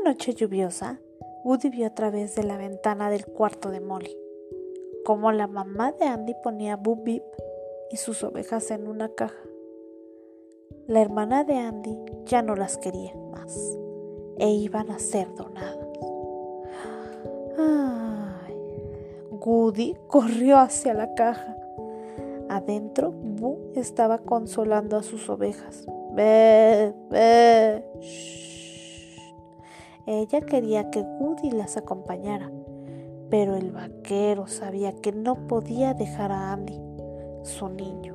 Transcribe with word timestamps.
Una 0.00 0.10
noche 0.10 0.34
lluviosa, 0.34 0.98
Woody 1.44 1.68
vio 1.68 1.86
a 1.86 1.94
través 1.94 2.34
de 2.34 2.42
la 2.42 2.56
ventana 2.56 3.10
del 3.10 3.26
cuarto 3.26 3.70
de 3.70 3.80
Molly 3.80 4.16
cómo 5.04 5.30
la 5.32 5.46
mamá 5.46 5.92
de 5.92 6.06
Andy 6.06 6.34
ponía 6.42 6.76
Boop 6.76 7.04
Beep 7.04 7.22
y 7.90 7.96
sus 7.98 8.24
ovejas 8.24 8.70
en 8.70 8.88
una 8.88 9.10
caja. 9.10 9.38
La 10.86 11.00
hermana 11.00 11.44
de 11.44 11.58
Andy 11.58 11.96
ya 12.24 12.42
no 12.42 12.56
las 12.56 12.78
quería 12.78 13.14
más 13.14 13.78
e 14.38 14.50
iban 14.50 14.90
a 14.90 14.98
ser 14.98 15.32
donadas. 15.34 15.86
Ay. 17.58 18.56
Woody 19.30 19.94
corrió 20.08 20.58
hacia 20.58 20.94
la 20.94 21.14
caja. 21.14 21.56
Adentro, 22.48 23.12
Boo 23.12 23.70
estaba 23.74 24.18
consolando 24.18 24.96
a 24.96 25.02
sus 25.02 25.28
ovejas. 25.28 25.86
Be, 26.14 26.94
be, 27.10 27.84
Ella 30.06 30.42
quería 30.42 30.90
que 30.90 31.00
Woody 31.00 31.50
las 31.50 31.76
acompañara, 31.76 32.50
pero 33.30 33.56
el 33.56 33.72
vaquero 33.72 34.46
sabía 34.46 34.92
que 34.92 35.12
no 35.12 35.46
podía 35.46 35.94
dejar 35.94 36.30
a 36.30 36.52
Andy, 36.52 36.78
su 37.42 37.68
niño. 37.68 38.14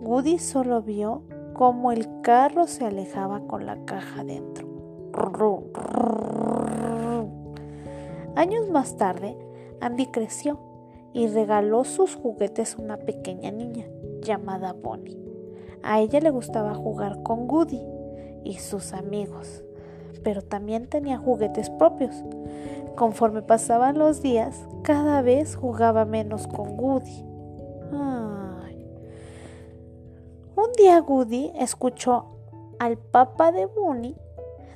Woody 0.00 0.38
solo 0.38 0.82
vio 0.82 1.22
cómo 1.54 1.92
el 1.92 2.20
carro 2.22 2.66
se 2.66 2.84
alejaba 2.84 3.40
con 3.46 3.66
la 3.66 3.84
caja 3.84 4.24
dentro. 4.24 4.66
Años 8.34 8.68
más 8.68 8.96
tarde, 8.96 9.36
Andy 9.80 10.06
creció 10.06 10.58
y 11.14 11.28
regaló 11.28 11.84
sus 11.84 12.14
juguetes 12.14 12.74
a 12.74 12.82
una 12.82 12.96
pequeña 12.98 13.50
niña 13.50 13.86
llamada 14.20 14.74
Bonnie. 14.74 15.16
A 15.82 16.00
ella 16.00 16.20
le 16.20 16.30
gustaba 16.30 16.74
jugar 16.74 17.22
con 17.22 17.50
Woody 17.50 17.80
y 18.44 18.54
sus 18.54 18.92
amigos, 18.92 19.64
pero 20.22 20.42
también 20.42 20.88
tenía 20.88 21.18
juguetes 21.18 21.70
propios. 21.70 22.14
Conforme 22.96 23.42
pasaban 23.42 23.98
los 23.98 24.22
días, 24.22 24.66
cada 24.82 25.22
vez 25.22 25.56
jugaba 25.56 26.04
menos 26.04 26.46
con 26.46 26.78
Woody. 26.78 27.24
Un 30.56 30.72
día 30.78 31.02
Woody 31.02 31.52
escuchó 31.54 32.24
al 32.78 32.96
papá 32.96 33.52
de 33.52 33.66
Bonnie 33.66 34.16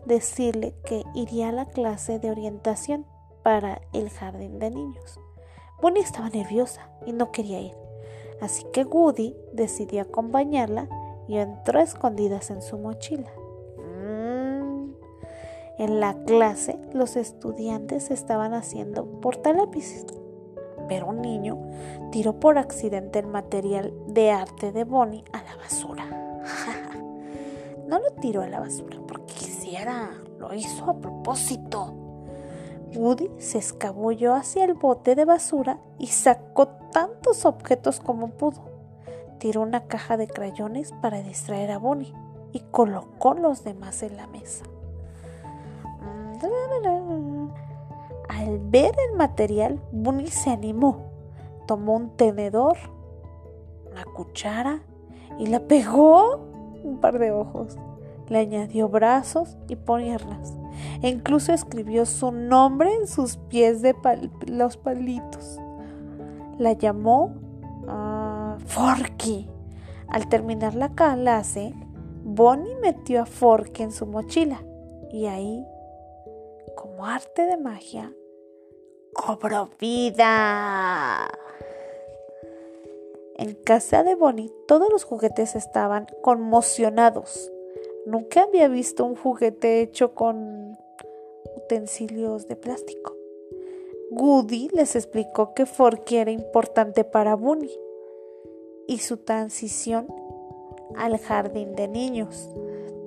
decirle 0.04 0.74
que 0.84 1.04
iría 1.14 1.48
a 1.48 1.52
la 1.52 1.66
clase 1.66 2.18
de 2.18 2.30
orientación 2.30 3.06
para 3.42 3.80
el 3.92 4.10
jardín 4.10 4.58
de 4.58 4.70
niños. 4.70 5.18
Bonnie 5.80 6.02
estaba 6.02 6.28
nerviosa 6.28 6.90
y 7.06 7.12
no 7.12 7.32
quería 7.32 7.60
ir, 7.60 7.74
así 8.42 8.64
que 8.72 8.84
Woody 8.84 9.34
decidió 9.52 10.02
acompañarla 10.02 10.88
y 11.26 11.38
entró 11.38 11.80
escondidas 11.80 12.50
en 12.50 12.60
su 12.60 12.76
mochila. 12.76 13.30
En 15.80 15.98
la 15.98 16.12
clase 16.24 16.78
los 16.92 17.16
estudiantes 17.16 18.10
estaban 18.10 18.52
haciendo 18.52 19.06
portalápices, 19.22 20.04
pero 20.88 21.06
un 21.06 21.22
niño 21.22 21.58
tiró 22.12 22.38
por 22.38 22.58
accidente 22.58 23.18
el 23.18 23.26
material 23.26 23.94
de 24.06 24.30
arte 24.30 24.72
de 24.72 24.84
Bonnie 24.84 25.24
a 25.32 25.42
la 25.42 25.56
basura. 25.56 26.04
no 27.88 27.98
lo 27.98 28.10
tiró 28.20 28.42
a 28.42 28.48
la 28.48 28.60
basura 28.60 28.98
porque 29.08 29.32
quisiera, 29.32 30.10
lo 30.38 30.52
hizo 30.52 30.84
a 30.84 31.00
propósito. 31.00 31.94
Woody 32.94 33.30
se 33.38 33.56
escabulló 33.56 34.34
hacia 34.34 34.66
el 34.66 34.74
bote 34.74 35.14
de 35.14 35.24
basura 35.24 35.80
y 35.98 36.08
sacó 36.08 36.68
tantos 36.92 37.46
objetos 37.46 38.00
como 38.00 38.28
pudo. 38.28 38.68
Tiró 39.38 39.62
una 39.62 39.86
caja 39.86 40.18
de 40.18 40.28
crayones 40.28 40.92
para 41.00 41.22
distraer 41.22 41.70
a 41.70 41.78
Bonnie 41.78 42.12
y 42.52 42.60
colocó 42.70 43.32
los 43.32 43.64
demás 43.64 44.02
en 44.02 44.18
la 44.18 44.26
mesa. 44.26 44.64
Al 48.28 48.58
ver 48.58 48.94
el 49.10 49.16
material, 49.16 49.80
Bonnie 49.92 50.30
se 50.30 50.50
animó. 50.50 51.10
Tomó 51.66 51.96
un 51.96 52.16
tenedor, 52.16 52.76
una 53.90 54.04
cuchara 54.04 54.82
y 55.38 55.46
la 55.46 55.60
pegó 55.60 56.40
un 56.82 56.98
par 57.00 57.18
de 57.18 57.32
ojos. 57.32 57.78
Le 58.28 58.38
añadió 58.38 58.88
brazos 58.88 59.56
y 59.68 59.76
piernas 59.76 60.56
e 61.02 61.08
incluso 61.08 61.52
escribió 61.52 62.06
su 62.06 62.30
nombre 62.30 62.94
en 62.94 63.06
sus 63.06 63.36
pies 63.36 63.82
de 63.82 63.94
los 64.46 64.76
palitos. 64.76 65.58
La 66.58 66.72
llamó 66.72 67.34
uh, 67.86 68.58
Forky. 68.66 69.48
Al 70.08 70.28
terminar 70.28 70.74
la 70.74 70.90
clase, 70.90 71.74
Bonnie 72.24 72.76
metió 72.82 73.22
a 73.22 73.26
Forky 73.26 73.82
en 73.82 73.92
su 73.92 74.06
mochila 74.06 74.62
y 75.12 75.26
ahí, 75.26 75.64
arte 77.04 77.46
de 77.46 77.56
magia, 77.56 78.14
cobró 79.12 79.70
vida. 79.78 81.28
En 83.36 83.54
casa 83.54 84.02
de 84.02 84.14
Bonnie 84.14 84.52
todos 84.68 84.90
los 84.90 85.04
juguetes 85.04 85.56
estaban 85.56 86.06
conmocionados. 86.22 87.50
Nunca 88.06 88.42
había 88.42 88.68
visto 88.68 89.04
un 89.04 89.16
juguete 89.16 89.80
hecho 89.80 90.14
con 90.14 90.76
utensilios 91.56 92.46
de 92.48 92.56
plástico. 92.56 93.16
Woody 94.10 94.68
les 94.72 94.96
explicó 94.96 95.54
que 95.54 95.66
Forky 95.66 96.16
era 96.16 96.32
importante 96.32 97.04
para 97.04 97.36
Bunny 97.36 97.70
y 98.88 98.98
su 98.98 99.18
transición 99.18 100.08
al 100.96 101.18
jardín 101.18 101.76
de 101.76 101.86
niños. 101.86 102.50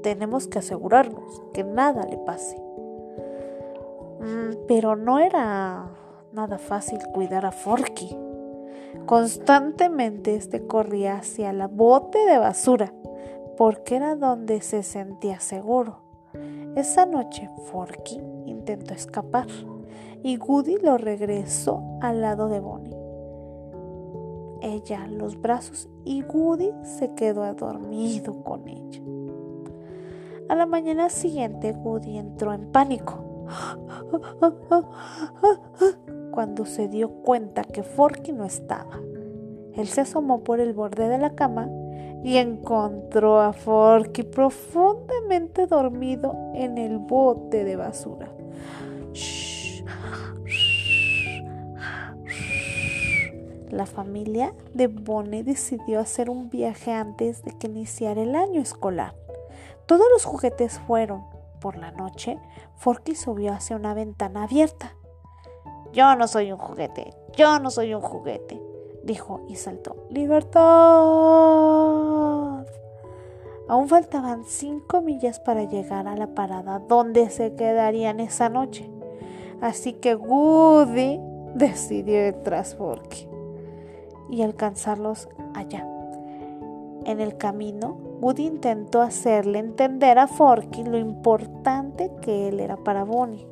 Tenemos 0.01 0.47
que 0.47 0.59
asegurarnos 0.59 1.41
que 1.53 1.65
nada 1.65 2.05
le 2.05 2.17
pase. 2.17 2.62
Mm, 4.23 4.65
pero 4.67 4.95
no 4.95 5.19
era 5.19 5.89
nada 6.31 6.57
fácil 6.57 6.99
cuidar 7.13 7.45
a 7.45 7.51
Forky. 7.51 8.15
Constantemente 9.05 10.35
este 10.35 10.65
corría 10.65 11.17
hacia 11.17 11.51
la 11.51 11.67
bote 11.67 12.19
de 12.25 12.37
basura 12.37 12.93
porque 13.57 13.97
era 13.97 14.15
donde 14.15 14.61
se 14.61 14.81
sentía 14.81 15.41
seguro. 15.41 15.97
Esa 16.75 17.05
noche 17.05 17.49
Forky 17.65 18.21
intentó 18.45 18.93
escapar 18.93 19.47
y 20.23 20.37
Woody 20.37 20.77
lo 20.77 20.97
regresó 20.97 21.83
al 22.01 22.21
lado 22.21 22.47
de 22.47 22.61
Bonnie. 22.61 22.97
Ella 24.61 25.05
los 25.07 25.39
brazos 25.39 25.89
y 26.05 26.23
Woody 26.23 26.71
se 26.83 27.13
quedó 27.13 27.53
dormido 27.53 28.41
con 28.43 28.69
ella. 28.69 29.01
A 30.47 30.55
la 30.55 30.65
mañana 30.65 31.09
siguiente 31.09 31.73
Woody 31.73 32.17
entró 32.17 32.53
en 32.53 32.71
pánico 32.71 33.32
cuando 36.31 36.65
se 36.65 36.87
dio 36.87 37.09
cuenta 37.09 37.63
que 37.63 37.83
Forky 37.83 38.31
no 38.31 38.45
estaba. 38.45 38.99
Él 39.75 39.87
se 39.87 40.01
asomó 40.01 40.43
por 40.43 40.59
el 40.59 40.73
borde 40.73 41.07
de 41.07 41.17
la 41.17 41.35
cama 41.35 41.69
y 42.23 42.37
encontró 42.37 43.41
a 43.41 43.53
Forky 43.53 44.23
profundamente 44.23 45.67
dormido 45.67 46.35
en 46.53 46.77
el 46.77 46.97
bote 46.99 47.63
de 47.63 47.75
basura. 47.75 48.29
La 53.69 53.87
familia 53.87 54.53
de 54.75 54.85
Bonnie 54.85 55.43
decidió 55.43 55.99
hacer 55.99 56.29
un 56.29 56.49
viaje 56.51 56.91
antes 56.91 57.43
de 57.43 57.57
que 57.57 57.65
iniciara 57.65 58.21
el 58.21 58.35
año 58.35 58.61
escolar. 58.61 59.15
Todos 59.87 60.05
los 60.13 60.25
juguetes 60.25 60.79
fueron. 60.79 61.25
Por 61.63 61.77
la 61.77 61.91
noche, 61.91 62.37
Forky 62.75 63.15
subió 63.15 63.53
hacia 63.53 63.77
una 63.77 63.93
ventana 63.93 64.43
abierta. 64.43 64.97
Yo 65.93 66.13
no 66.17 66.27
soy 66.27 66.51
un 66.51 66.57
juguete, 66.57 67.13
yo 67.37 67.57
no 67.59 67.69
soy 67.71 67.93
un 67.93 68.01
juguete, 68.01 68.61
dijo 69.05 69.39
y 69.47 69.55
saltó. 69.55 69.95
¡Libertad! 70.09 70.59
Aún 73.69 73.87
faltaban 73.87 74.43
cinco 74.43 74.99
millas 74.99 75.39
para 75.39 75.63
llegar 75.63 76.09
a 76.09 76.17
la 76.17 76.35
parada 76.35 76.79
donde 76.79 77.29
se 77.29 77.55
quedarían 77.55 78.19
esa 78.19 78.49
noche. 78.49 78.91
Así 79.61 79.93
que 79.93 80.15
Woody 80.15 81.21
decidió 81.55 82.27
ir 82.27 82.43
tras 82.43 82.75
Forky 82.75 83.29
y 84.29 84.41
alcanzarlos 84.41 85.29
allá. 85.53 85.87
En 87.05 87.21
el 87.21 87.37
camino, 87.37 88.12
Woody 88.23 88.45
intentó 88.45 89.01
hacerle 89.01 89.59
entender 89.59 90.17
a 90.17 90.27
Forky 90.27 90.85
lo 90.85 90.97
importante 90.97 92.09
que 92.21 92.47
él 92.47 92.61
era 92.61 92.77
para 92.77 93.03
Bonnie. 93.03 93.45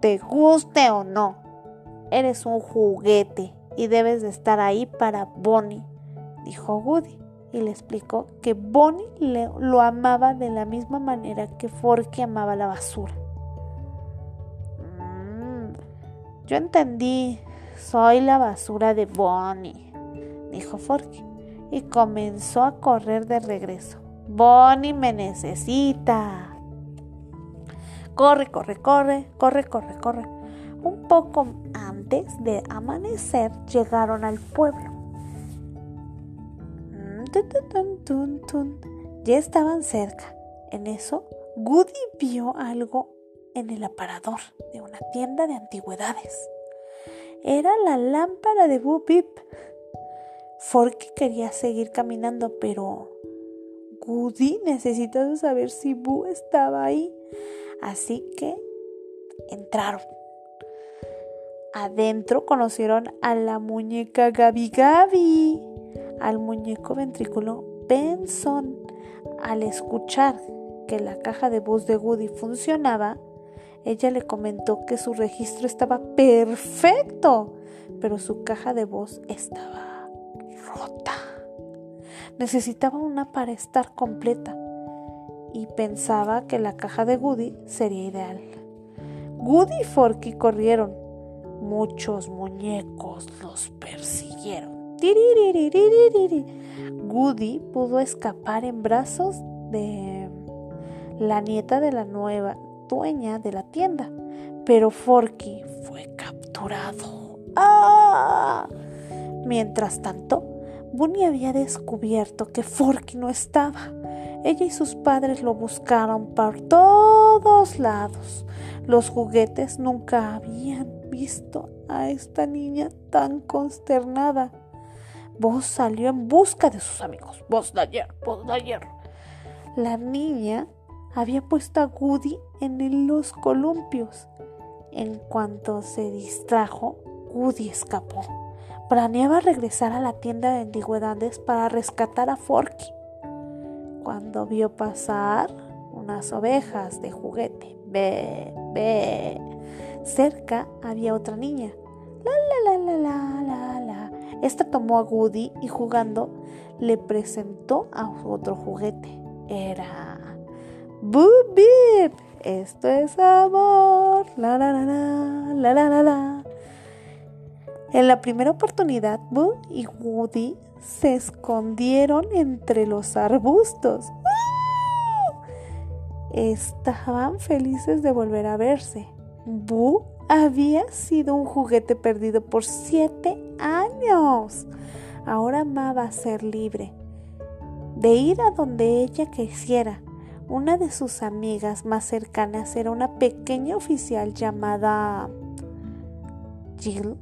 Te 0.00 0.16
guste 0.16 0.90
o 0.90 1.04
no, 1.04 1.36
eres 2.10 2.46
un 2.46 2.60
juguete 2.60 3.52
y 3.76 3.88
debes 3.88 4.22
de 4.22 4.30
estar 4.30 4.58
ahí 4.58 4.86
para 4.86 5.26
Bonnie, 5.26 5.84
dijo 6.46 6.78
Woody 6.78 7.18
y 7.52 7.60
le 7.60 7.70
explicó 7.70 8.26
que 8.40 8.54
Bonnie 8.54 9.06
lo 9.20 9.82
amaba 9.82 10.32
de 10.32 10.48
la 10.48 10.64
misma 10.64 10.98
manera 10.98 11.46
que 11.58 11.68
Forky 11.68 12.22
amaba 12.22 12.56
la 12.56 12.68
basura. 12.68 13.12
Mm, 14.98 15.74
yo 16.46 16.56
entendí, 16.56 17.38
soy 17.76 18.22
la 18.22 18.38
basura 18.38 18.94
de 18.94 19.04
Bonnie, 19.04 19.92
dijo 20.50 20.78
Forky 20.78 21.29
y 21.70 21.82
comenzó 21.82 22.62
a 22.62 22.80
correr 22.80 23.26
de 23.26 23.40
regreso. 23.40 23.98
Bonnie 24.28 24.94
me 24.94 25.12
necesita. 25.12 26.56
Corre, 28.14 28.50
corre, 28.50 28.76
corre, 28.76 29.26
corre, 29.38 29.64
corre, 29.64 29.98
corre. 30.00 30.24
Un 30.82 31.06
poco 31.08 31.46
antes 31.74 32.42
de 32.42 32.62
amanecer 32.68 33.50
llegaron 33.66 34.24
al 34.24 34.38
pueblo. 34.38 34.90
Ya 39.24 39.38
estaban 39.38 39.82
cerca. 39.82 40.34
En 40.70 40.86
eso, 40.86 41.24
Goody 41.56 41.92
vio 42.18 42.56
algo 42.56 43.08
en 43.54 43.70
el 43.70 43.84
aparador 43.84 44.40
de 44.72 44.80
una 44.80 44.98
tienda 45.12 45.46
de 45.46 45.54
antigüedades. 45.54 46.48
Era 47.42 47.70
la 47.84 47.96
lámpara 47.96 48.68
de 48.68 48.78
Boo 48.78 49.04
Beep. 49.06 49.26
Forky 50.60 51.08
quería 51.16 51.52
seguir 51.52 51.90
caminando, 51.90 52.58
pero 52.60 53.08
Goody 53.98 54.60
necesitaba 54.66 55.34
saber 55.36 55.70
si 55.70 55.94
Boo 55.94 56.26
estaba 56.26 56.84
ahí. 56.84 57.14
Así 57.80 58.28
que 58.36 58.56
entraron. 59.48 60.02
Adentro 61.72 62.44
conocieron 62.44 63.10
a 63.22 63.34
la 63.34 63.58
muñeca 63.58 64.30
Gabi 64.32 64.68
Gabi, 64.68 65.62
al 66.20 66.38
muñeco 66.38 66.94
ventrículo 66.94 67.64
Benson. 67.88 68.76
Al 69.42 69.62
escuchar 69.62 70.36
que 70.86 71.00
la 71.00 71.18
caja 71.20 71.48
de 71.48 71.60
voz 71.60 71.86
de 71.86 71.96
Woody 71.96 72.28
funcionaba, 72.28 73.18
ella 73.86 74.10
le 74.10 74.22
comentó 74.22 74.84
que 74.84 74.98
su 74.98 75.14
registro 75.14 75.66
estaba 75.66 76.02
perfecto, 76.16 77.54
pero 77.98 78.18
su 78.18 78.44
caja 78.44 78.74
de 78.74 78.84
voz 78.84 79.22
estaba 79.26 79.89
rota. 80.74 81.12
Necesitaba 82.38 82.98
una 82.98 83.32
para 83.32 83.52
estar 83.52 83.94
completa 83.94 84.56
y 85.52 85.66
pensaba 85.76 86.46
que 86.46 86.58
la 86.58 86.76
caja 86.76 87.04
de 87.04 87.16
Woody 87.16 87.54
sería 87.66 88.04
ideal. 88.04 88.40
Woody 89.38 89.80
y 89.80 89.84
Forky 89.84 90.32
corrieron. 90.34 90.92
Muchos 91.62 92.28
muñecos 92.28 93.26
los 93.42 93.70
persiguieron. 93.78 94.96
Woody 97.08 97.58
pudo 97.72 98.00
escapar 98.00 98.64
en 98.64 98.82
brazos 98.82 99.36
de 99.70 100.28
la 101.18 101.40
nieta 101.40 101.80
de 101.80 101.92
la 101.92 102.04
nueva 102.04 102.56
dueña 102.88 103.38
de 103.38 103.52
la 103.52 103.62
tienda, 103.64 104.10
pero 104.64 104.90
Forky 104.90 105.62
fue 105.84 106.14
capturado. 106.16 107.38
¡Ah! 107.56 108.68
Mientras 109.44 110.02
tanto, 110.02 110.49
Bunny 110.92 111.24
había 111.24 111.52
descubierto 111.52 112.52
que 112.52 112.62
Forky 112.62 113.16
no 113.16 113.28
estaba. 113.28 113.92
Ella 114.44 114.66
y 114.66 114.70
sus 114.70 114.94
padres 114.96 115.42
lo 115.42 115.54
buscaron 115.54 116.34
por 116.34 116.60
todos 116.62 117.78
lados. 117.78 118.44
Los 118.86 119.08
juguetes 119.08 119.78
nunca 119.78 120.34
habían 120.34 121.10
visto 121.10 121.68
a 121.88 122.10
esta 122.10 122.46
niña 122.46 122.88
tan 123.10 123.40
consternada. 123.40 124.52
Vos 125.38 125.64
salió 125.64 126.08
en 126.08 126.28
busca 126.28 126.70
de 126.70 126.80
sus 126.80 127.00
amigos. 127.00 127.44
Vos 127.48 127.72
de 127.72 127.82
ayer, 127.82 128.14
vos 128.24 128.46
de 128.46 128.52
ayer. 128.52 128.80
La 129.76 129.96
niña 129.96 130.66
había 131.14 131.42
puesto 131.42 131.80
a 131.80 131.86
Woody 131.86 132.38
en 132.60 133.06
los 133.06 133.32
columpios. 133.32 134.26
En 134.92 135.18
cuanto 135.28 135.82
se 135.82 136.10
distrajo, 136.10 136.98
Woody 137.32 137.68
escapó. 137.68 138.49
Planeaba 138.90 139.38
regresar 139.38 139.92
a 139.92 140.00
la 140.00 140.14
tienda 140.14 140.50
de 140.50 140.62
antigüedades 140.62 141.38
para 141.38 141.68
rescatar 141.68 142.28
a 142.28 142.34
Forky. 142.36 142.92
Cuando 144.02 144.46
vio 144.46 144.74
pasar 144.74 145.54
unas 145.92 146.32
ovejas 146.32 147.00
de 147.00 147.12
juguete, 147.12 147.78
ve, 147.86 148.52
ve, 148.74 149.40
cerca 150.02 150.66
había 150.82 151.14
otra 151.14 151.36
niña. 151.36 151.70
La 152.24 152.32
la 152.32 152.78
la 152.78 152.96
la 152.96 152.98
la 152.98 153.42
la 153.42 153.80
la. 153.80 154.12
Esta 154.42 154.64
tomó 154.64 154.98
a 154.98 155.04
Woody 155.04 155.52
y 155.62 155.68
jugando 155.68 156.28
le 156.80 156.98
presentó 156.98 157.86
a 157.92 158.10
otro 158.24 158.56
juguete. 158.56 159.20
Era 159.46 160.18
Boop 161.00 161.54
beep. 161.54 162.12
Esto 162.40 162.88
es 162.88 163.16
amor. 163.20 164.26
La 164.36 164.58
la 164.58 164.72
la 164.72 164.84
la 164.84 165.54
la 165.54 165.74
la 165.74 165.88
la 165.88 166.02
la. 166.02 166.49
En 167.92 168.06
la 168.08 168.20
primera 168.20 168.50
oportunidad, 168.50 169.20
Boo 169.30 169.60
y 169.68 169.86
Woody 169.86 170.56
se 170.80 171.14
escondieron 171.14 172.26
entre 172.32 172.86
los 172.86 173.16
arbustos. 173.16 174.06
Estaban 176.32 177.40
felices 177.40 178.02
de 178.02 178.12
volver 178.12 178.46
a 178.46 178.56
verse. 178.56 179.08
Boo 179.44 180.04
había 180.28 180.88
sido 180.90 181.34
un 181.34 181.44
juguete 181.44 181.96
perdido 181.96 182.40
por 182.42 182.64
siete 182.64 183.36
años. 183.58 184.66
Ahora 185.26 185.60
amaba 185.60 186.10
ser 186.12 186.42
libre, 186.42 186.92
de 187.96 188.14
ir 188.14 188.40
a 188.40 188.50
donde 188.52 189.02
ella 189.02 189.30
quisiera 189.30 190.00
una 190.50 190.76
de 190.78 190.90
sus 190.90 191.22
amigas 191.22 191.84
más 191.84 192.04
cercanas 192.04 192.74
era 192.74 192.90
una 192.90 193.20
pequeña 193.20 193.76
oficial 193.76 194.34
llamada 194.34 195.30
Jill. 196.80 197.16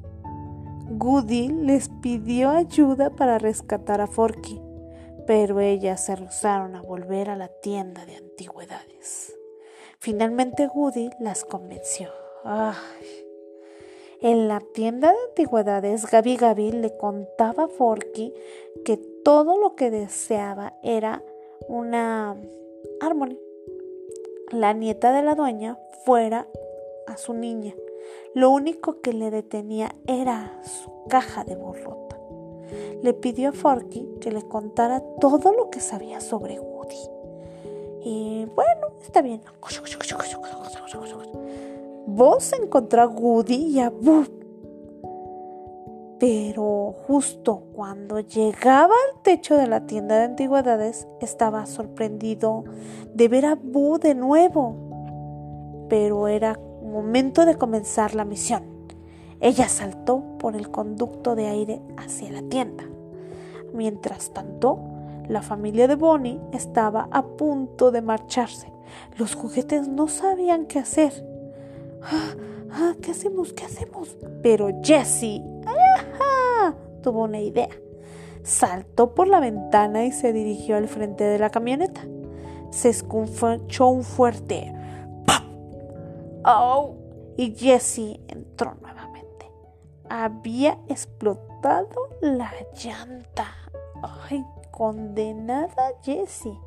Goody 0.90 1.49
les 1.49 1.90
pidió 2.00 2.49
ayuda 2.49 3.11
para 3.11 3.38
rescatar 3.38 4.00
a 4.00 4.06
Forky, 4.06 4.61
pero 5.26 5.61
ellas 5.61 6.05
se 6.05 6.17
rehusaron 6.17 6.76
a 6.76 6.82
volver 6.82 7.29
a 7.29 7.37
la 7.37 7.49
tienda 7.49 8.06
de 8.06 8.17
antigüedades. 8.17 9.37
Finalmente 9.99 10.67
Goody 10.67 11.11
las 11.20 11.44
convenció. 11.44 12.08
En 14.23 14.49
la 14.49 14.61
tienda 14.61 15.12
de 15.12 15.19
antigüedades, 15.29 16.11
Gaby 16.11 16.37
Gaby 16.37 16.73
le 16.73 16.96
contaba 16.96 17.64
a 17.64 17.69
Forky 17.69 18.32
que 18.85 18.96
todo 18.96 19.58
lo 19.58 19.76
que 19.76 19.90
deseaba 19.90 20.75
era 20.82 21.23
una 21.69 22.35
Harmony, 23.00 23.38
la 24.52 24.73
nieta 24.73 25.12
de 25.12 25.23
la 25.23 25.35
dueña, 25.35 25.79
fuera 26.05 26.49
a 27.06 27.19
su 27.19 27.35
niña. 27.35 27.75
Lo 28.34 28.50
único 28.50 29.00
que 29.00 29.12
le 29.12 29.31
detenía 29.31 29.94
era 30.06 30.60
su 30.62 31.05
caja 31.08 31.44
de 31.44 31.56
borrota. 31.56 32.19
Le 33.02 33.14
pidió 33.14 33.50
a 33.50 33.52
Forky 33.52 34.06
que 34.21 34.30
le 34.30 34.42
contara 34.42 35.02
todo 35.21 35.52
lo 35.52 35.71
que 35.71 35.80
sabía 35.80 36.21
sobre 36.21 36.61
Woody. 36.61 36.97
Y 38.04 38.44
bueno, 38.54 38.88
está 39.02 39.23
bien. 39.23 39.40
Vos 42.06 42.52
encontró 42.52 43.02
a 43.02 43.06
Woody 43.06 43.54
y 43.54 43.80
a 43.80 43.90
Boop 43.90 44.38
pero 46.18 46.97
justo 47.06 47.62
cuando 47.75 48.18
llegaba 48.21 48.94
al 48.94 49.23
techo 49.23 49.56
de 49.56 49.68
la 49.68 49.87
tienda 49.87 50.18
de 50.18 50.25
antigüedades 50.25 51.06
estaba 51.21 51.66
sorprendido 51.66 52.64
de 53.14 53.28
ver 53.28 53.47
a 53.47 53.54
Boo 53.54 53.99
de 53.99 54.14
nuevo. 54.14 55.87
Pero 55.88 56.26
era 56.26 56.59
momento 56.90 57.47
de 57.47 57.57
comenzar 57.57 58.14
la 58.14 58.25
misión. 58.25 58.64
Ella 59.40 59.68
saltó 59.68 60.23
por 60.38 60.57
el 60.57 60.71
conducto 60.71 61.35
de 61.37 61.47
aire 61.47 61.80
hacia 61.97 62.33
la 62.33 62.42
tienda. 62.42 62.85
Mientras 63.73 64.33
tanto, 64.33 64.78
la 65.28 65.42
familia 65.42 65.87
de 65.87 65.95
Bonnie 65.95 66.40
estaba 66.52 67.09
a 67.12 67.23
punto 67.23 67.90
de 67.90 68.02
marcharse. 68.02 68.73
Los 69.16 69.35
juguetes 69.35 69.87
no 69.88 70.09
sabían 70.09 70.66
qué 70.66 70.78
hacer. 70.78 71.12
Ah, 72.02 72.35
ah, 72.71 72.95
¿Qué 73.00 73.11
hacemos? 73.11 73.52
¿Qué 73.52 73.64
hacemos? 73.64 74.16
Pero 74.42 74.68
Jessie 74.83 75.45
tuvo 77.02 77.25
una 77.25 77.40
idea. 77.40 77.68
Saltó 78.42 79.14
por 79.14 79.28
la 79.28 79.40
ventana 79.40 80.04
y 80.04 80.12
se 80.12 80.33
dirigió 80.33 80.76
al 80.76 80.88
frente 80.88 81.25
de 81.25 81.38
la 81.38 81.50
camioneta. 81.50 82.00
Se 82.71 82.88
escuchó 82.88 83.88
un 83.88 84.04
fuerte. 84.04 84.75
¡Oh! 86.45 86.97
Y 87.37 87.54
Jessie 87.54 88.21
entró 88.28 88.75
nuevamente. 88.80 89.50
Había 90.09 90.78
explotado 90.88 92.09
la 92.21 92.52
llanta. 92.75 93.47
¡Ay, 94.02 94.45
condenada 94.71 95.92
Jessie! 96.02 96.59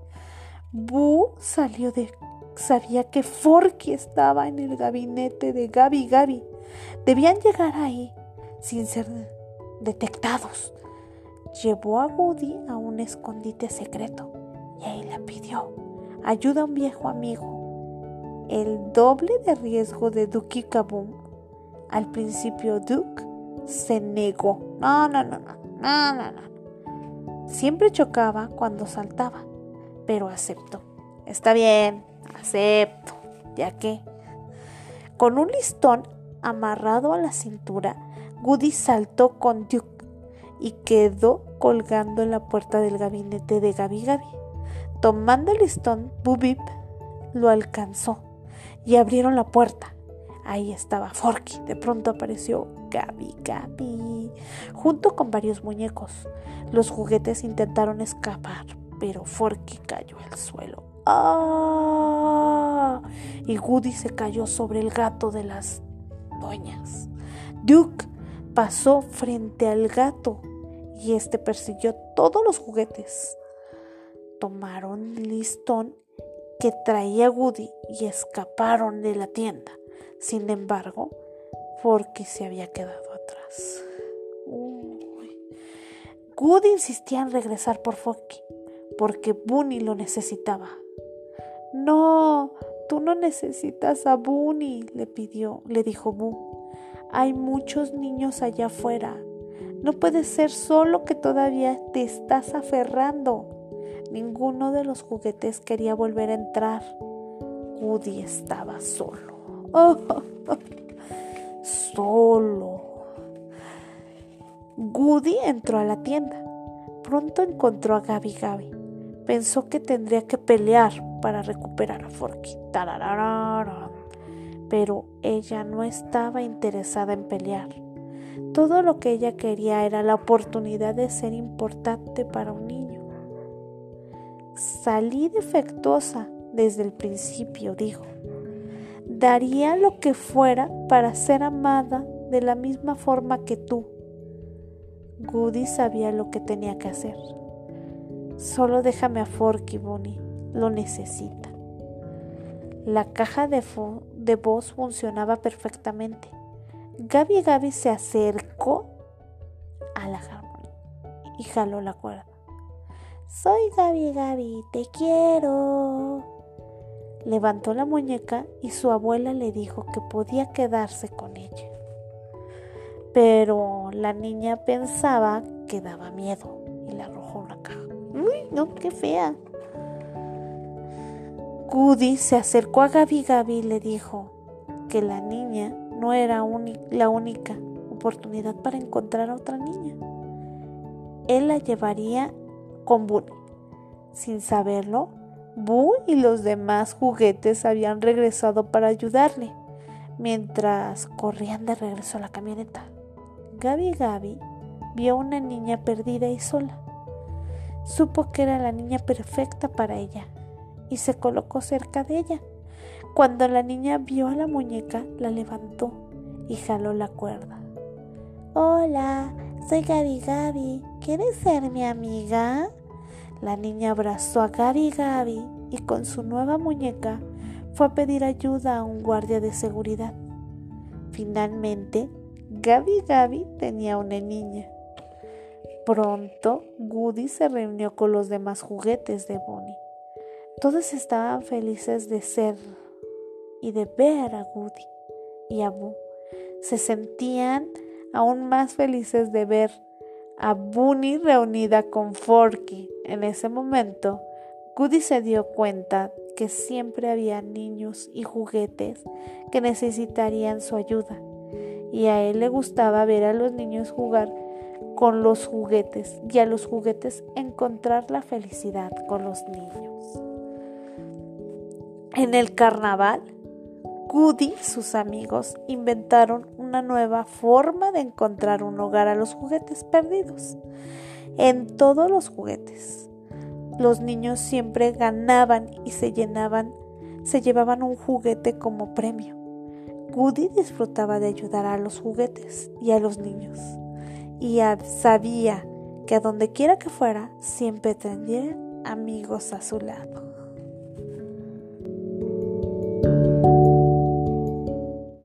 Boo 0.72 1.36
salió 1.38 1.92
de... 1.92 2.12
Sabía 2.56 3.06
que 3.06 3.24
Forky 3.24 3.94
estaba 3.94 4.48
en 4.48 4.60
el 4.60 4.75
gabinete 4.75 5.54
de 5.54 5.68
Gaby 5.68 6.08
Gaby. 6.08 6.44
Debían 7.06 7.40
llegar 7.40 7.74
ahí 7.75 8.13
sin 8.60 8.86
ser 8.86 9.08
detectados. 9.80 10.74
Llevó 11.63 12.00
a 12.00 12.08
Woody 12.08 12.58
a 12.70 12.78
un 12.78 13.00
escondite 13.00 13.70
secreto 13.70 14.32
y 14.80 14.86
ahí 14.86 15.04
le 15.04 15.20
pidió 15.20 15.82
ayuda 16.24 16.62
a 16.62 16.66
un 16.66 16.74
viejo 16.74 17.08
amigo. 17.08 17.61
El 18.51 18.91
doble 18.91 19.31
de 19.46 19.55
riesgo 19.55 20.12
de 20.12 20.27
Duke 20.27 20.63
Kaboom. 20.63 21.13
Al 21.89 22.12
principio 22.12 22.81
Duke 22.81 23.24
se 23.65 24.01
negó. 24.01 24.75
No, 24.81 25.08
no, 25.08 25.24
no, 25.24 25.39
no, 25.39 25.55
no, 25.79 26.13
no, 26.13 26.31
no. 26.34 27.48
Siempre 27.48 27.93
chocaba 27.93 28.50
cuando 28.50 28.88
saltaba, 28.88 29.46
pero 30.05 30.27
aceptó. 30.27 30.81
Está 31.25 31.53
bien, 31.53 32.03
acepto, 32.38 33.13
ya 33.55 33.77
que 33.77 34.01
Con 35.15 35.39
un 35.39 35.48
listón 35.48 36.03
amarrado 36.41 37.13
a 37.13 37.17
la 37.20 37.31
cintura, 37.31 37.96
Goody 38.41 38.72
saltó 38.72 39.39
con 39.39 39.70
Duke 39.70 40.05
y 40.60 40.72
quedó 40.84 41.46
colgando 41.58 42.22
en 42.22 42.31
la 42.31 42.50
puerta 42.50 42.81
del 42.81 42.98
gabinete 42.98 43.62
de 43.62 43.72
Gabi 43.72 44.03
Gabi. 44.03 44.25
Tomando 45.00 45.53
el 45.53 45.60
listón, 45.60 46.12
Bubip 46.25 46.60
lo 47.34 47.48
alcanzó 47.48 48.31
y 48.86 48.96
abrieron 48.96 49.36
la 49.36 49.46
puerta. 49.48 49.96
Ahí 50.46 50.72
estaba 50.72 51.12
Forky. 51.13 51.60
De 51.68 51.75
pronto 51.75 52.12
apareció 52.12 52.68
Gabi 52.89 53.36
Gabi, 53.44 54.32
junto 54.74 55.15
con 55.15 55.32
varios 55.32 55.63
muñecos. 55.63 56.27
Los 56.72 56.89
juguetes 56.89 57.44
intentaron 57.44 58.01
escapar, 58.01 58.65
pero 59.00 59.25
Forky 59.25 59.77
cayó 59.77 60.18
al 60.20 60.38
suelo. 60.38 60.84
¡Ah! 61.06 63.01
Y 63.46 63.58
Woody 63.58 63.91
se 63.91 64.10
cayó 64.10 64.46
sobre 64.48 64.80
el 64.80 64.89
gato 64.89 65.32
de 65.32 65.44
las 65.44 65.82
dueñas. 66.39 67.08
Duke 67.63 68.06
pasó 68.53 69.01
frente 69.01 69.68
al 69.68 69.88
gato 69.88 70.41
y 71.00 71.13
este 71.13 71.39
persiguió 71.39 71.96
todos 72.15 72.44
los 72.46 72.60
juguetes. 72.60 73.38
Tomaron 74.39 75.15
listón 75.15 75.96
que 76.62 76.72
traía 76.86 77.32
Woody 77.32 77.72
y 77.89 78.06
escaparon 78.06 79.01
de 79.01 79.15
la 79.15 79.25
tienda. 79.25 79.72
Sin 80.20 80.48
embargo, 80.51 81.10
porque 81.82 82.24
se 82.24 82.46
había 82.46 82.68
quedado 82.68 83.12
atrás. 83.12 83.84
Woody 86.39 86.70
insistía 86.70 87.22
en 87.22 87.32
regresar 87.32 87.82
por 87.82 87.96
Focky, 87.96 88.41
porque 88.98 89.34
Bunny 89.34 89.80
lo 89.80 89.96
necesitaba. 89.96 90.70
No, 91.74 92.53
tú 92.89 93.00
no 93.00 93.15
necesitas 93.15 94.06
a 94.06 94.15
Bunny, 94.15 94.86
le 94.94 95.08
pidió, 95.08 95.62
le 95.68 95.84
dijo 95.84 96.13
Boo. 96.13 96.72
Hay 97.12 97.34
muchos 97.34 97.94
niños 97.94 98.41
allá 98.41 98.68
afuera. 98.68 99.20
No 99.82 99.94
puede 99.94 100.24
ser 100.24 100.51
solo 100.51 101.06
que 101.06 101.15
todavía 101.15 101.80
te 101.94 102.03
estás 102.03 102.53
aferrando. 102.53 103.61
Ninguno 104.12 104.74
de 104.74 104.84
los 104.84 105.03
juguetes 105.03 105.62
quería 105.62 105.96
volver 105.96 106.32
a 106.32 106.34
entrar. 106.34 106.84
Woody 107.80 108.20
estaba 108.20 108.82
solo. 108.82 109.72
solo. 111.63 112.82
Goody 114.75 115.38
entró 115.46 115.77
a 115.77 115.86
la 115.86 116.03
tienda. 116.03 116.44
Pronto 117.03 117.41
encontró 117.41 117.96
a 117.96 118.01
Gabi 118.01 118.34
Gabi. 118.34 118.70
Pensó 119.25 119.70
que 119.70 119.80
tendría 119.80 120.27
que 120.27 120.38
pelear 120.38 120.91
para 121.22 121.41
recuperar 121.41 122.03
a 122.03 122.10
Forky. 122.10 122.58
Pero 124.70 125.06
ella 125.22 125.63
no 125.63 125.84
estaba 125.84 126.41
interesada 126.41 127.13
en 127.13 127.24
pelear. 127.24 127.70
Todo 128.53 128.82
lo 128.82 129.00
que 129.00 129.12
ella 129.12 129.38
quería 129.38 129.86
era 129.86 130.03
la 130.03 130.15
oportunidad 130.15 130.96
de 130.96 131.10
ser 131.10 131.32
importante 131.32 132.25
para 132.25 132.51
un 132.51 132.68
niño. 132.68 132.81
Salí 134.55 135.29
defectuosa 135.29 136.27
desde 136.53 136.84
el 136.84 136.91
principio, 136.91 137.75
dijo. 137.75 138.03
Daría 139.05 139.75
lo 139.75 140.00
que 140.00 140.13
fuera 140.13 140.70
para 140.89 141.15
ser 141.15 141.43
amada 141.43 142.05
de 142.29 142.41
la 142.41 142.55
misma 142.55 142.96
forma 142.96 143.46
que 143.46 143.58
tú. 143.58 143.88
Goody 145.20 145.67
sabía 145.67 146.12
lo 146.12 146.31
que 146.31 146.39
tenía 146.39 146.77
que 146.77 146.88
hacer. 146.88 147.15
Solo 148.38 148.81
déjame 148.81 149.20
a 149.20 149.25
Forky, 149.25 149.77
Bonnie. 149.77 150.20
Lo 150.53 150.70
necesita. 150.70 151.50
La 152.86 153.05
caja 153.13 153.48
de, 153.48 153.63
de 154.15 154.36
voz 154.36 154.74
funcionaba 154.74 155.38
perfectamente. 155.38 156.27
Gaby 156.98 157.41
Gaby 157.41 157.72
se 157.72 157.89
acercó 157.89 158.88
a 159.96 160.10
la 160.10 160.17
armonía 160.17 160.72
y 161.38 161.43
jaló 161.43 161.81
la 161.81 161.93
cuerda. 161.93 162.31
Soy 163.34 163.72
Gaby 163.78 164.12
Gaby, 164.12 164.62
te 164.74 164.86
quiero. 164.92 166.22
Levantó 167.26 167.74
la 167.74 167.86
muñeca 167.86 168.46
y 168.62 168.72
su 168.72 168.92
abuela 168.92 169.32
le 169.32 169.54
dijo 169.54 169.86
que 169.94 170.02
podía 170.02 170.52
quedarse 170.52 171.08
con 171.08 171.38
ella. 171.38 171.72
Pero 173.14 173.90
la 173.94 174.12
niña 174.12 174.58
pensaba 174.66 175.44
que 175.70 175.80
daba 175.80 176.12
miedo 176.12 176.62
y 176.90 176.92
le 176.92 177.04
arrojó 177.04 177.40
una 177.40 177.62
caja. 177.62 177.80
¡Uy, 178.14 178.50
no, 178.52 178.76
qué 178.76 178.92
fea! 178.92 179.34
Goody 181.72 182.18
se 182.18 182.36
acercó 182.36 182.82
a 182.82 182.90
Gaby 182.90 183.24
Gaby 183.24 183.54
y 183.60 183.64
le 183.64 183.80
dijo 183.80 184.30
que 184.90 185.02
la 185.02 185.22
niña 185.22 185.70
no 185.70 186.12
era 186.12 186.46
la 186.92 187.10
única 187.10 187.58
oportunidad 187.90 188.56
para 188.56 188.78
encontrar 188.78 189.30
a 189.30 189.36
otra 189.36 189.56
niña. 189.56 189.96
Él 191.30 191.48
la 191.48 191.60
llevaría 191.60 192.34
con 192.86 193.08
Bunny. 193.08 193.32
Sin 194.14 194.42
saberlo, 194.42 195.10
Boo 195.56 195.96
y 196.08 196.16
los 196.16 196.44
demás 196.44 196.94
juguetes 196.94 197.66
habían 197.66 198.02
regresado 198.02 198.72
para 198.72 198.88
ayudarle, 198.88 199.52
mientras 200.18 201.08
corrían 201.08 201.66
de 201.66 201.76
regreso 201.76 202.18
a 202.18 202.22
la 202.22 202.30
camioneta. 202.30 202.86
Gaby 203.60 203.92
Gaby 203.92 204.40
vio 204.96 205.14
a 205.14 205.18
una 205.18 205.40
niña 205.40 205.84
perdida 205.84 206.28
y 206.28 206.40
sola. 206.40 206.78
Supo 207.84 208.32
que 208.32 208.44
era 208.44 208.60
la 208.60 208.72
niña 208.72 209.00
perfecta 209.00 209.68
para 209.68 209.98
ella 209.98 210.26
y 210.90 210.98
se 210.98 211.16
colocó 211.16 211.62
cerca 211.62 212.04
de 212.04 212.20
ella. 212.20 212.42
Cuando 213.14 213.48
la 213.48 213.64
niña 213.64 213.98
vio 213.98 214.28
a 214.28 214.36
la 214.36 214.48
muñeca, 214.48 215.04
la 215.20 215.32
levantó 215.32 215.92
y 216.48 216.56
jaló 216.56 216.94
la 216.94 217.10
cuerda. 217.10 217.60
Hola, 218.54 219.34
soy 219.68 219.82
Gaby 219.82 220.20
Gaby. 220.20 220.90
¿Quieres 221.03 221.36
ser 221.38 221.72
mi 221.72 221.84
amiga? 221.84 222.70
La 223.41 223.58
niña 223.58 223.89
abrazó 223.89 224.39
a 224.39 224.50
Gaby 224.50 224.91
Gaby 224.91 225.43
y 225.72 225.79
con 225.79 226.05
su 226.05 226.22
nueva 226.22 226.60
muñeca 226.60 227.20
fue 227.74 227.88
a 227.88 227.96
pedir 227.96 228.24
ayuda 228.24 228.77
a 228.77 228.84
un 228.84 229.01
guardia 229.01 229.39
de 229.39 229.51
seguridad. 229.51 230.13
Finalmente, 231.12 232.08
Gaby 232.51 233.01
Gaby 233.08 233.48
tenía 233.58 233.98
una 233.98 234.20
niña. 234.20 234.70
Pronto, 235.88 236.65
Woody 236.77 237.29
se 237.29 237.50
reunió 237.50 237.96
con 237.96 238.12
los 238.12 238.29
demás 238.29 238.62
juguetes 238.62 239.27
de 239.27 239.39
Bonnie. 239.39 239.77
Todos 240.62 240.93
estaban 240.93 241.41
felices 241.41 242.10
de 242.10 242.22
ser 242.22 242.58
y 243.60 243.72
de 243.72 243.86
ver 243.98 244.36
a 244.36 244.43
Woody 244.53 244.86
y 245.50 245.63
a 245.63 245.72
Boo. 245.72 245.96
Se 246.62 246.77
sentían 246.77 247.67
aún 248.13 248.48
más 248.50 248.75
felices 248.75 249.31
de 249.31 249.46
ver 249.46 249.72
a 250.38 250.54
Bunny 250.54 251.18
reunida 251.18 251.84
con 251.84 252.14
Forky. 252.14 252.90
En 253.06 253.24
ese 253.24 253.50
momento, 253.50 254.22
Goody 254.76 255.02
se 255.02 255.22
dio 255.22 255.46
cuenta 255.48 256.12
que 256.36 256.50
siempre 256.50 257.10
había 257.10 257.42
niños 257.42 258.10
y 258.14 258.24
juguetes 258.24 259.04
que 259.52 259.62
necesitarían 259.62 260.62
su 260.62 260.76
ayuda. 260.76 261.22
Y 261.92 262.06
a 262.06 262.24
él 262.24 262.40
le 262.40 262.48
gustaba 262.48 263.06
ver 263.06 263.24
a 263.24 263.34
los 263.34 263.52
niños 263.52 263.92
jugar 263.92 264.34
con 264.96 265.24
los 265.24 265.48
juguetes 265.48 266.22
y 266.32 266.40
a 266.40 266.46
los 266.46 266.66
juguetes 266.66 267.24
encontrar 267.36 268.10
la 268.12 268.22
felicidad 268.22 268.92
con 269.08 269.24
los 269.24 269.44
niños. 269.50 270.22
En 272.16 272.34
el 272.34 272.56
carnaval, 272.56 273.22
Goody 274.12 274.56
y 274.60 274.63
sus 274.63 274.94
amigos 274.94 275.56
inventaron 275.70 276.46
una 276.58 276.82
nueva 276.82 277.24
forma 277.24 277.94
de 277.94 278.01
encontrar 278.01 278.62
un 278.62 278.77
hogar 278.82 279.08
a 279.08 279.15
los 279.15 279.34
juguetes 279.34 279.86
perdidos. 279.86 280.58
En 281.38 281.77
todos 281.77 282.12
los 282.12 282.27
juguetes, 282.27 283.10
los 283.80 284.01
niños 284.01 284.41
siempre 284.41 284.91
ganaban 284.91 285.70
y 285.86 285.91
se 285.91 286.12
llenaban, 286.12 286.74
se 287.24 287.39
llevaban 287.39 287.84
un 287.84 287.96
juguete 287.96 288.58
como 288.58 288.94
premio. 288.94 289.38
Goody 290.13 290.50
disfrutaba 290.50 291.22
de 291.22 291.27
ayudar 291.27 291.65
a 291.65 291.77
los 291.77 292.01
juguetes 292.01 292.70
y 292.82 292.91
a 292.91 293.00
los 293.00 293.18
niños 293.18 293.60
y 294.41 294.60
sabía 294.84 295.65
que 296.06 296.15
a 296.15 296.20
donde 296.20 296.51
quiera 296.51 296.77
que 296.77 296.89
fuera 296.89 297.32
siempre 297.39 297.96
tendría 297.96 298.58
amigos 298.84 299.53
a 299.53 299.62
su 299.62 299.80
lado. 299.80 300.31